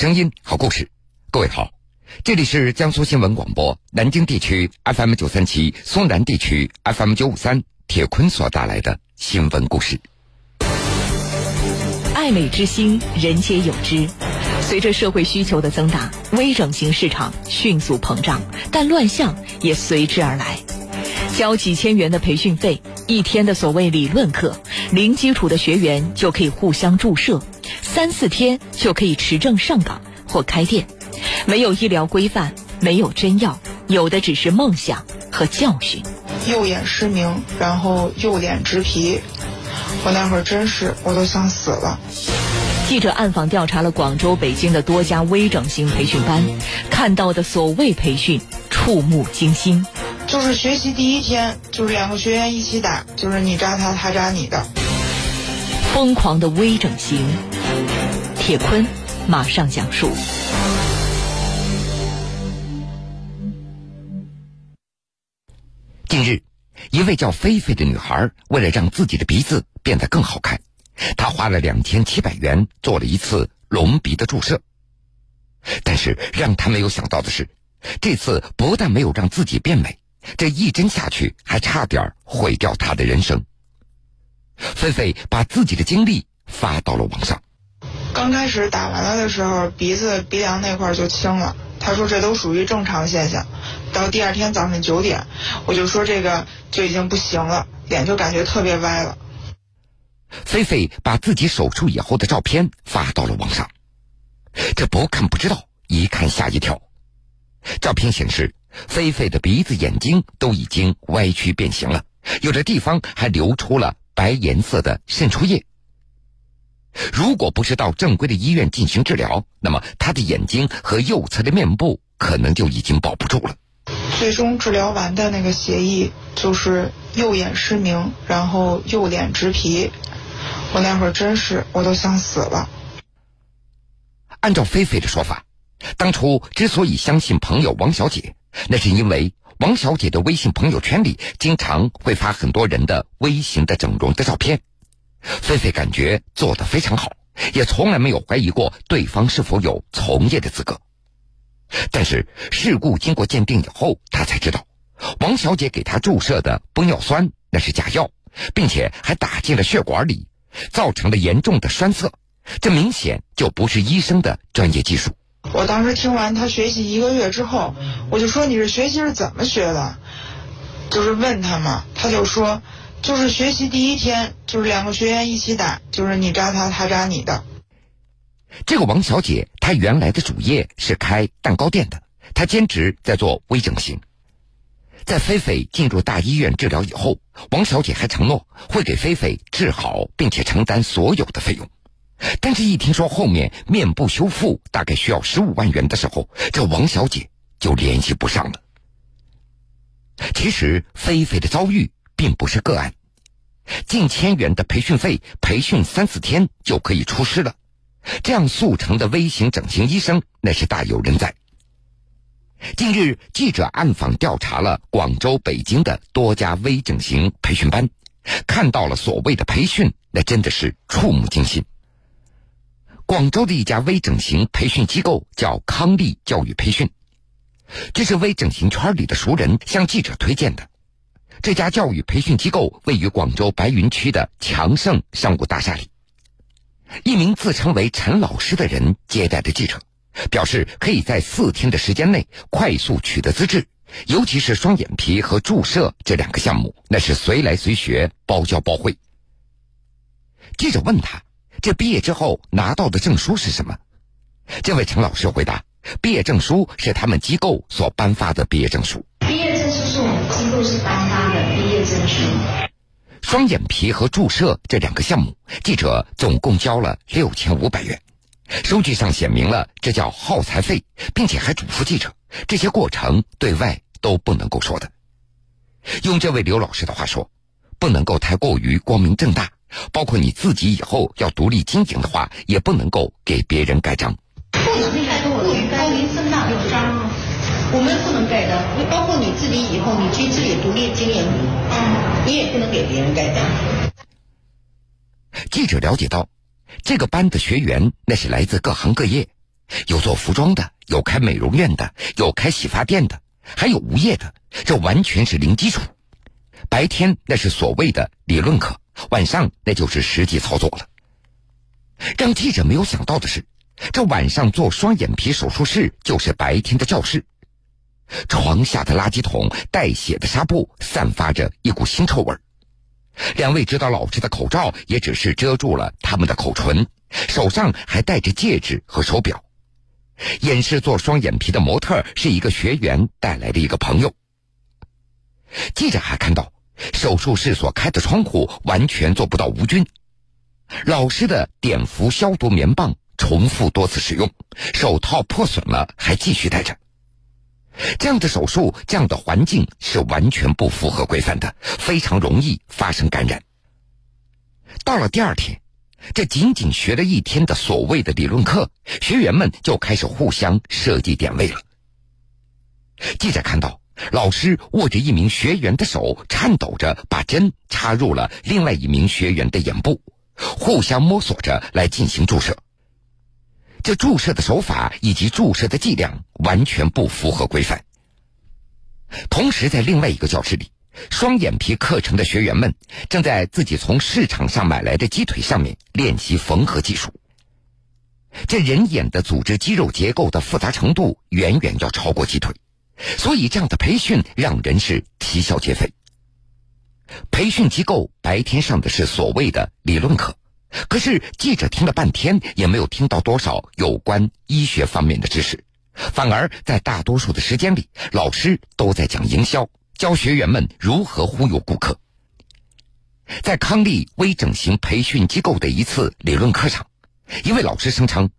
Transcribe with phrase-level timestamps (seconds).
[0.00, 0.88] 声音，好故事，
[1.32, 1.72] 各位好，
[2.22, 9.98] 这里是江苏新闻广播南京地区 FM 九三七、苏南地区 FM 九五三，铁坤所带来的新闻故事。
[12.14, 14.08] 爱美之心，人皆有之。
[14.60, 18.40] 随着社会需求的增大，微整形市场迅速膨胀，
[18.70, 20.60] 但乱象也随之而来。
[21.36, 24.60] 交几千元的培训费，一天的所谓理论课，
[24.92, 27.42] 零基础的学员就可以互相注射。
[27.98, 30.86] 三四天就可以持证上岗或开店，
[31.46, 36.00] 没有医疗规范，没有真药，有的只是梦想和教训。
[36.46, 39.18] 右眼失明，然后右脸植皮，
[40.04, 41.98] 我那会儿真是我都想死了。
[42.88, 46.40] 记者暗访调查了广州、北京的多家微整形培训班，
[46.90, 49.84] 看到的所谓培训触目惊心。
[50.28, 54.64] 就是学习第一天，就是两个学员一起打，就是你扎他，他扎你的。
[55.92, 57.26] 疯狂的微整形，
[58.48, 58.82] 铁坤
[59.28, 60.10] 马上讲述。
[66.08, 66.42] 近日，
[66.90, 70.62] 一位叫菲菲的女孩，为了让自己的鼻子变得更好看，
[71.18, 74.62] 她花了两千七百元做了一次隆鼻的注射。
[75.84, 77.46] 但是让她没有想到的是，
[78.00, 79.98] 这次不但没有让自己变美，
[80.38, 83.44] 这一针下去还差点毁掉她的人生。
[84.56, 87.42] 菲菲把自己的经历发到了网上。
[88.18, 91.54] 刚开始打完了的时候，鼻子鼻梁那块就青了。
[91.78, 93.46] 他说这都属于正常现象。
[93.92, 95.24] 到第二天早上九点，
[95.66, 99.16] 我就说这个就已经不行了，脸就感觉特别歪了。
[100.44, 103.70] 菲菲把自己手术以后的照片发到了网上。
[104.74, 106.82] 这不看不知道，一看吓一跳。
[107.80, 108.52] 照片显示，
[108.88, 112.02] 菲菲的鼻子、眼睛都已经歪曲变形了，
[112.42, 113.94] 有的地方还流出了。
[114.14, 115.64] 白颜色的渗出液，
[117.12, 123.54] 如果不是到正规的医院进行治疗，那么他的眼睛和右侧的面部可能就已经保不住了。
[124.18, 129.90] 最终治疗完的那个协议就是右眼失明，然后右脸植皮。
[130.74, 132.68] 我那会儿真是我都想死了。
[134.40, 135.44] 按照菲菲的说法，
[135.96, 138.34] 当初之所以相信朋友王小姐，
[138.68, 139.32] 那是因为。
[139.60, 144.60] 王小姐的微信朋友圈里经常会发很多人的微型的整容的照片，
[145.20, 147.12] 菲菲感觉做得非常好，
[147.54, 150.80] 也从来没有怀疑过对方是否有从业的资格。
[151.90, 154.66] 但是事故经过鉴定以后，她才知道，
[155.20, 158.10] 王小姐给她注射的玻尿酸那是假药，
[158.54, 160.26] 并且还打进了血管里，
[160.72, 162.10] 造成了严重的栓塞，
[162.60, 165.10] 这明显就不是医生的专业技术。
[165.52, 167.74] 我当时听完他学习一个月之后，
[168.10, 169.98] 我就说你是学习是怎么学的？
[170.90, 172.62] 就是问他嘛，他就说，
[173.02, 177.44] 就是学习第一天，就是两个学员一起打，就是你扎他，他扎你的。
[178.66, 182.02] 这个王小姐，她原来的主业是开蛋糕店的，
[182.34, 184.00] 她兼职在做微整形。
[185.04, 187.18] 在菲菲进入大医院治疗以后，
[187.50, 191.66] 王小姐还承诺会给菲菲治好，并且承担所有的费用。
[192.40, 198.60] 但是，一听说后面面部修复大概需要十五万元的时候，这王小姐就联系不上了。
[200.34, 202.92] 其实，菲菲的遭遇并不是个案，
[203.86, 207.54] 近千元的培训费，培训三四天就可以出师了，
[208.24, 211.36] 这样速成的微型整形医生那是大有人在。
[212.76, 217.88] 近日，记者暗访调查了广州、北京的多家微整形培训班，
[218.48, 221.64] 看到了所谓的培训，那真的是触目惊心。
[223.06, 226.90] 广州的一家微整形培训机构叫康利教育培训，
[227.94, 230.68] 这是微整形圈里的熟人向记者推荐的。
[231.42, 235.90] 这家教育培训机构位于广州白云区的强盛商务大厦里。
[237.04, 239.80] 一名自称为陈老师的人接待的记者，
[240.30, 243.66] 表示可以在四天的时间内快速取得资质，
[244.06, 248.96] 尤其是双眼皮和注射这两个项目，那是随来随学，包教包会。
[250.56, 251.22] 记者问他。
[251.60, 253.78] 这毕业之后拿到的证书是什么？
[254.62, 255.64] 这位陈老师回答
[256.00, 259.04] ：“毕业证书是他们机构所颁发的毕业证书。
[259.18, 261.17] 毕业证书是我们机构是颁发
[263.22, 268.00] 双眼皮和注射这两个项目，记者总共交了六千五百元。
[268.64, 270.82] 收据上写明了，这叫耗材费，
[271.14, 272.12] 并且还嘱咐记者，
[272.46, 274.90] 这些过程对外都不能够说的。
[276.04, 277.30] 用这位刘老师的话说，
[277.78, 279.50] 不能够太过于光明正大。”
[279.92, 284.16] 包括你自己以后要独立经营的话，也不能够给别人盖章。
[284.50, 287.07] 不能太过于光明正大有章，
[287.70, 288.84] 我们不能盖章，你。
[288.90, 291.22] 包括你自己以后你去自己独立经营，
[291.70, 293.44] 嗯，你也不能给别人盖章。
[295.50, 296.28] 记者了解到，
[296.82, 299.28] 这个班的学员那是来自各行各业，
[299.86, 304.32] 有做服装的，有开美容院的，有开洗发店的，还有无业的，
[304.64, 305.82] 这完全是零基础。
[306.70, 308.80] 白天那是所谓的理论课，
[309.10, 310.86] 晚上那就是实际操作了。
[312.16, 313.44] 让记者没有想到的是，
[313.92, 317.24] 这晚上做双眼皮手术室就是白天的教室。
[318.28, 322.40] 床下的垃圾桶、带血的纱布散发着一股腥臭味儿
[323.36, 329.42] 两位指导老师的口罩也只是遮住了他们的口唇，手上还戴着戒指和手表。
[330.40, 334.14] 演示做双眼皮的模特是一个学员带来的一个朋友。
[335.74, 336.52] 记者还看到，
[336.94, 339.86] 手术室所开的窗户完全做不到无菌。
[340.84, 344.30] 老师的碘伏消毒棉棒重复多次使用，
[344.74, 346.76] 手套破损了还继续戴着。
[347.98, 353.42] 这样的手术，这样的环境是完全不符合规范的，非常容易发生感染。
[354.84, 355.60] 到了第二天，
[356.14, 358.70] 这仅仅学了一天的所谓的理论课，
[359.00, 361.60] 学员们就开始互相设计点位了。
[363.18, 363.80] 记者看到，
[364.12, 370.00] 老师握着一名学员的手，颤抖着把针插入了另外一名学员的眼部，
[370.34, 372.56] 互相摸索着来进行注射。
[373.88, 377.86] 这注射的手法以及注射的剂量完全不符合规范。
[379.30, 380.70] 同时，在另外一个教室里，
[381.10, 382.74] 双眼皮课程的学员们
[383.08, 387.14] 正在自己从市场上买来的鸡腿上面练习缝合技术。
[388.46, 392.54] 这人眼的组织肌肉结构的复杂程度远远要超过鸡腿，
[393.16, 395.94] 所以这样的培训让人是啼笑皆非。
[397.30, 400.36] 培训机构白天上的是所谓的理论课。
[400.88, 411.98] 可是记者听了半天，也没有听到多少有关医学方面的知识，反而在大多数的时间里，老师都在讲营销，教学员们如何忽悠顾客。
[413.42, 416.86] 在康利微整形培训机构的一次理论课上，
[417.44, 418.30] 一位老师声称：“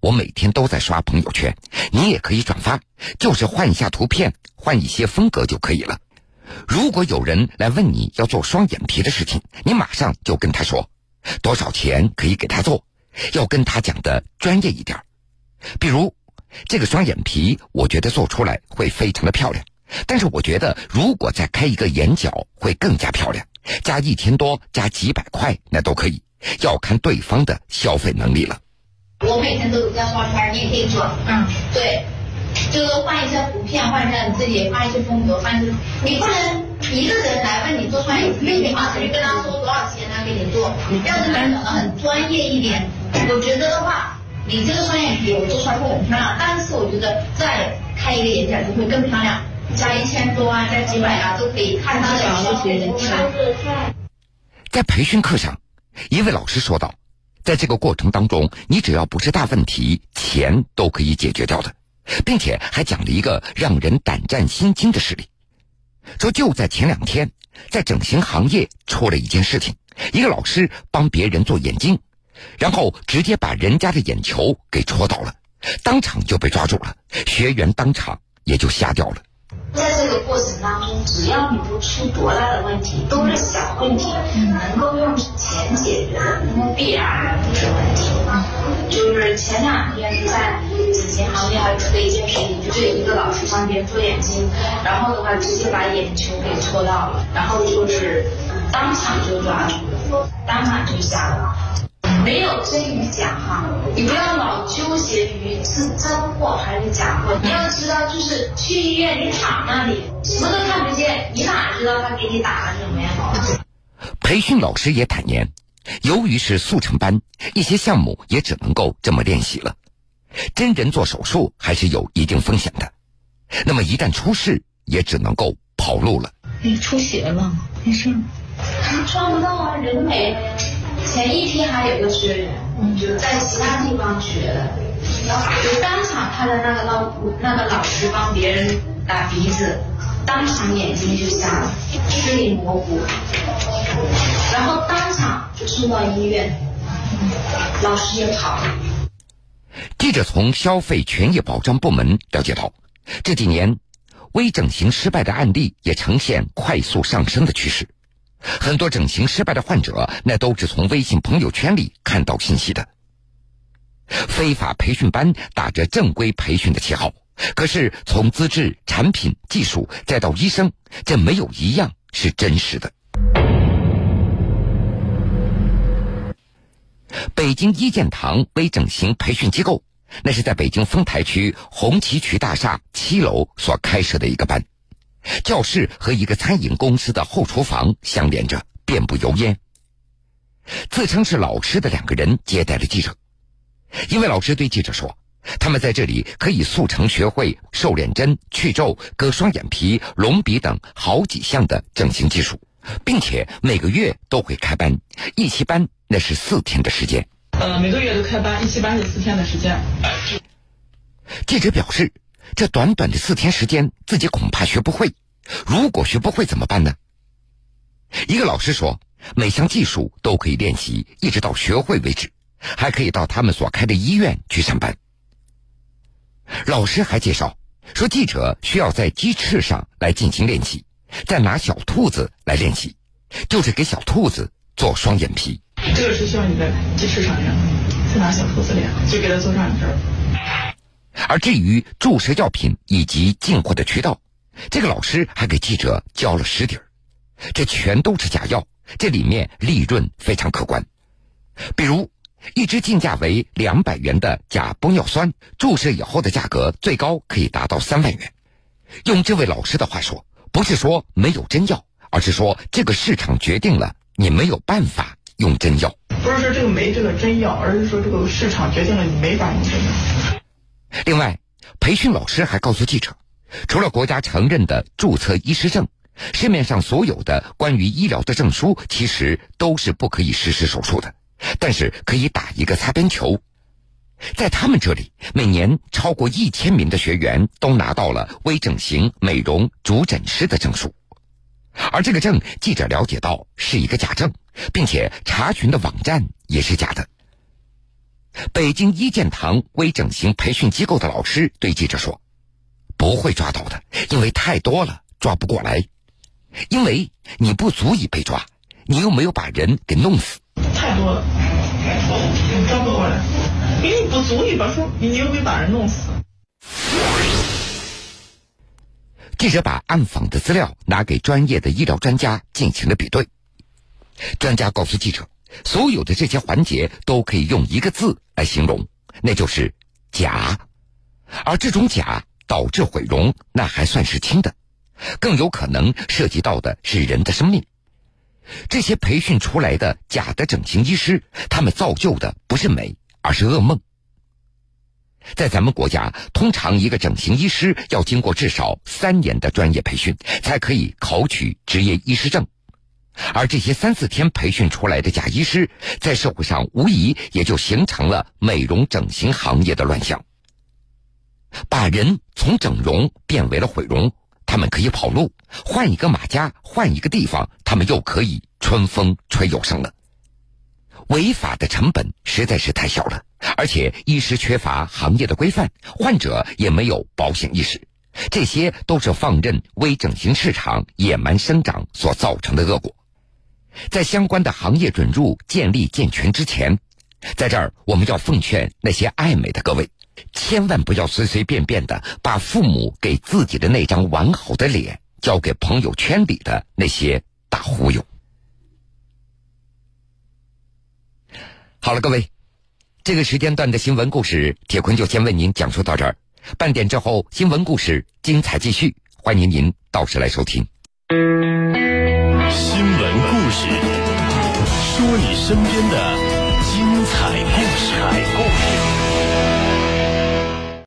[0.00, 1.56] 我每天都在刷朋友圈，
[1.90, 2.80] 你也可以转发，
[3.18, 5.98] 就是换一下图片，换一些风格就可以了。
[6.66, 10.90] 如果有人来问你要做双眼皮的事情，你马上就跟他说。”
[11.42, 12.84] 多少钱可以给他做？
[13.32, 14.98] 要跟他讲的专业一点
[15.78, 16.14] 比如，
[16.66, 19.64] 这个双眼皮，我觉得做出来会非常的漂亮。
[20.06, 23.44] 但是我觉得，如果再开一个眼角，会更加漂亮。
[23.82, 26.22] 加一千多，加几百块，那都可以，
[26.60, 28.58] 要看对方的消费能力了。
[29.26, 31.02] 我每天都有在画圈，你也可以做。
[31.26, 32.04] 嗯，对。
[32.72, 35.74] 就是换一下图片，换一下你自己，换一些风格，换一些。
[36.04, 40.74] 你不能一个人来问你做双眼皮，你马上就跟他说多少钱来给你做。
[41.04, 42.88] 要是能讲的很专业一点，
[43.28, 49.40] 我觉得的话，你这个双眼皮我做出来会很漂亮，但是我觉得再开一个眼角就会更漂亮，
[49.76, 53.02] 加一千多啊，加几百啊都可以，看他的消费能力。
[54.70, 55.56] 在培训课上，
[56.08, 56.92] 一位老师说道，
[57.44, 61.72] 在这个过程当中，你只要不是大问题，钱都可以解决掉的。
[62.24, 65.24] 并且还讲了一个让人胆战心惊的事例，
[66.18, 67.30] 说就在前两天，
[67.70, 69.74] 在整形行业出了一件事情，
[70.12, 71.98] 一个老师帮别人做眼睛，
[72.58, 75.34] 然后直接把人家的眼球给戳到了，
[75.82, 79.22] 当场就被抓住了，学员当场也就瞎掉了。
[79.72, 88.10] 在这个过程当中，只要你不出多大的问题，都是小问题，能够用钱解决的，那必然不是问题。
[88.90, 90.60] 就是前两天在
[90.92, 94.48] 整形行业还出了一件事情，就是有一个老师帮别人做眼睛，
[94.84, 98.24] 然后的话直接把眼球给戳到了，然后就是
[98.72, 99.76] 当场就抓住
[100.16, 101.54] 了，当场就下了。
[102.24, 104.69] 没有真与假哈，你不要老纠
[105.10, 107.36] 结于是真货还是假货。
[107.42, 113.10] 你要知道，就是去医院你躺那里，什么都看不见，你哪知道他给你打了什么呀？
[114.20, 115.48] 培训老师也坦言，
[116.02, 117.20] 由于是速成班，
[117.54, 119.74] 一些项目也只能够这么练习了。
[120.54, 122.92] 真人做手术还是有一定风险的，
[123.66, 126.30] 那么一旦出事，也只能够跑路了。
[126.62, 127.52] 你出血了，
[127.84, 128.14] 没事。
[129.06, 130.56] 抓不到啊，人没了呀。
[131.04, 134.70] 前一天还有个学员，就在其他地方学的，
[135.62, 139.78] 就当场他的那个老那个老师帮别人打鼻子，
[140.26, 141.70] 当场眼睛就瞎了，
[142.08, 143.00] 视力模糊，
[144.52, 146.56] 然后当场就送到医院，
[147.82, 148.62] 老师也跑了。
[149.98, 152.72] 记者从消费权益保障部门了解到，
[153.22, 153.76] 这几年
[154.32, 157.88] 微整形失败的案例也呈现快速上升的趋势。
[158.40, 162.88] 很多整形失败的患者，那都是从微信朋友圈里看到信息的。
[164.10, 167.14] 非法培训班打着正规培训的旗号，
[167.54, 170.72] 可是从资质、产品、技术再到医生，
[171.04, 172.92] 这没有一样是真实的。
[177.34, 179.82] 北京一建堂微整形培训机构
[180.22, 184.64] 那是在北京丰台区红旗渠大厦七楼所开设的一个班，
[185.44, 189.58] 教室和一个餐饮公司的后厨房相连着，遍布油烟。
[190.88, 193.16] 自称是老师的两个人接待了记者，
[194.08, 195.16] 一位老师对记者说
[195.58, 202.60] ：“他们在这里可以速成学会瘦脸针、去皱、割双眼皮、隆鼻等好几项的整形技术，
[203.04, 204.98] 并且每个月都会开班，
[205.36, 207.26] 一期班那是四天的时间。”
[207.58, 209.78] 呃，每个月都开班，一期班是四天的时间。
[211.46, 212.12] 记者表示，
[212.56, 215.14] 这短短的四天时间，自己恐怕学不会。
[215.66, 216.94] 如果学不会怎么办呢？
[218.28, 219.00] 一个老师说，
[219.36, 224.96] 每项技术都可以练习，一直到学会为止，还可以到他们所开的医院去上班。
[226.66, 227.56] 老师还介绍
[227.94, 230.84] 说，记者需要在鸡翅上来进行练习，
[231.26, 232.94] 再拿小兔子来练习，
[233.48, 235.60] 就是给小兔子做双眼皮。
[235.94, 237.52] 这个是需要你在鸡翅上练，
[238.14, 239.84] 再拿小兔子练，就给他做双眼皮。
[241.28, 244.20] 而至于注射药品以及进货的渠道，
[244.70, 246.86] 这个老师还给记者交了实底儿，
[247.54, 248.66] 这全都是假药，
[248.98, 250.84] 这里面利润非常可观。
[251.76, 252.10] 比如，
[252.54, 258.32] 一支进价为两百元的假玻尿酸，注射以后的价格最高可以达到三万元。
[259.04, 265.94] 用这位老师的话说，不是说没有真药，而是说这个市场决定了你没有办法用真药。
[266.08, 269.90] 不是说这个没这个真药，而是说这个市场决定了你没法用真药。
[271.06, 271.38] 另外，
[271.78, 273.16] 培训老师还告诉记者，
[273.68, 275.86] 除了国家承认的注册医师证，
[276.34, 281.14] 市面上所有的关于医疗的证书其实都是不可以实施手术的，
[281.58, 283.40] 但是可以打一个擦边球。
[284.36, 290.94] 在他们这里，每年超过一千名的学员都拿到了微整形、美容主诊师的证书，
[291.90, 294.34] 而这个证，记者了解到是一个假证，
[294.74, 297.08] 并且查询的网站也是假的。
[298.52, 302.20] 北京一建堂微整形培训机构的老师对记者说
[302.98, 305.88] ：“不会抓到的，因为太多了，抓不过来。
[306.68, 308.44] 因为你不足以被抓，
[308.84, 310.40] 你又没有把人给弄死。
[310.74, 311.24] 太多了，
[312.68, 313.20] 抓不过来，
[313.82, 316.10] 因为你不足以把说你又没把人弄死。”
[319.38, 323.26] 记者把暗访的资料拿给专业的医疗专家进行了比对，
[324.38, 325.26] 专家告诉记者。
[325.64, 328.86] 所有的这些环节都可以用一个字来形容，
[329.22, 329.74] 那就是
[330.12, 330.58] 假。
[331.44, 334.54] 而这种假导致毁容，那还算是轻的，
[335.18, 337.64] 更有可能涉及到的是人的生命。
[338.68, 343.80] 这些培训出来的假的整形医师，他们造就的不是美，而是噩梦。
[345.34, 352.46] 在咱们国家，通常一个整形医师要经过至少三年的专业培训，才可以考取执业医师证。
[353.34, 355.68] 而这些三四天培训出来的假医师，
[356.00, 360.24] 在社会上无疑也就形成了美容整形行业的乱象，
[361.68, 364.12] 把人从整容变为了毁容。
[364.50, 365.32] 他们可以跑路，
[365.64, 369.94] 换一个马甲，换一个地方，他们又可以春风吹又生了。
[371.06, 373.22] 违法的成本实在是太小了，
[373.56, 377.80] 而且医师缺乏行业的规范，患者也没有保险意识，
[378.28, 382.92] 这些都是放任微整形市场野蛮生长所造成的恶果。
[383.88, 386.76] 在相关的行业准入建立健全之前，
[387.36, 389.88] 在这儿我们要奉劝那些爱美的各位，
[390.32, 398.04] 千万不要随随便便的把父母给自己的那张完好的脸交给朋友圈里的那些大忽悠。
[401.80, 402.30] 好了，各位，
[403.04, 406.16] 这个时间段的新闻故事，铁坤就先为您讲述到这儿。
[406.58, 410.66] 半点之后，新闻故事精彩继续，欢迎您到时来收听。
[412.50, 413.66] 新闻故事，
[414.92, 416.16] 说你身边的
[416.70, 417.42] 精彩
[418.36, 418.42] 故
[418.84, 418.89] 事。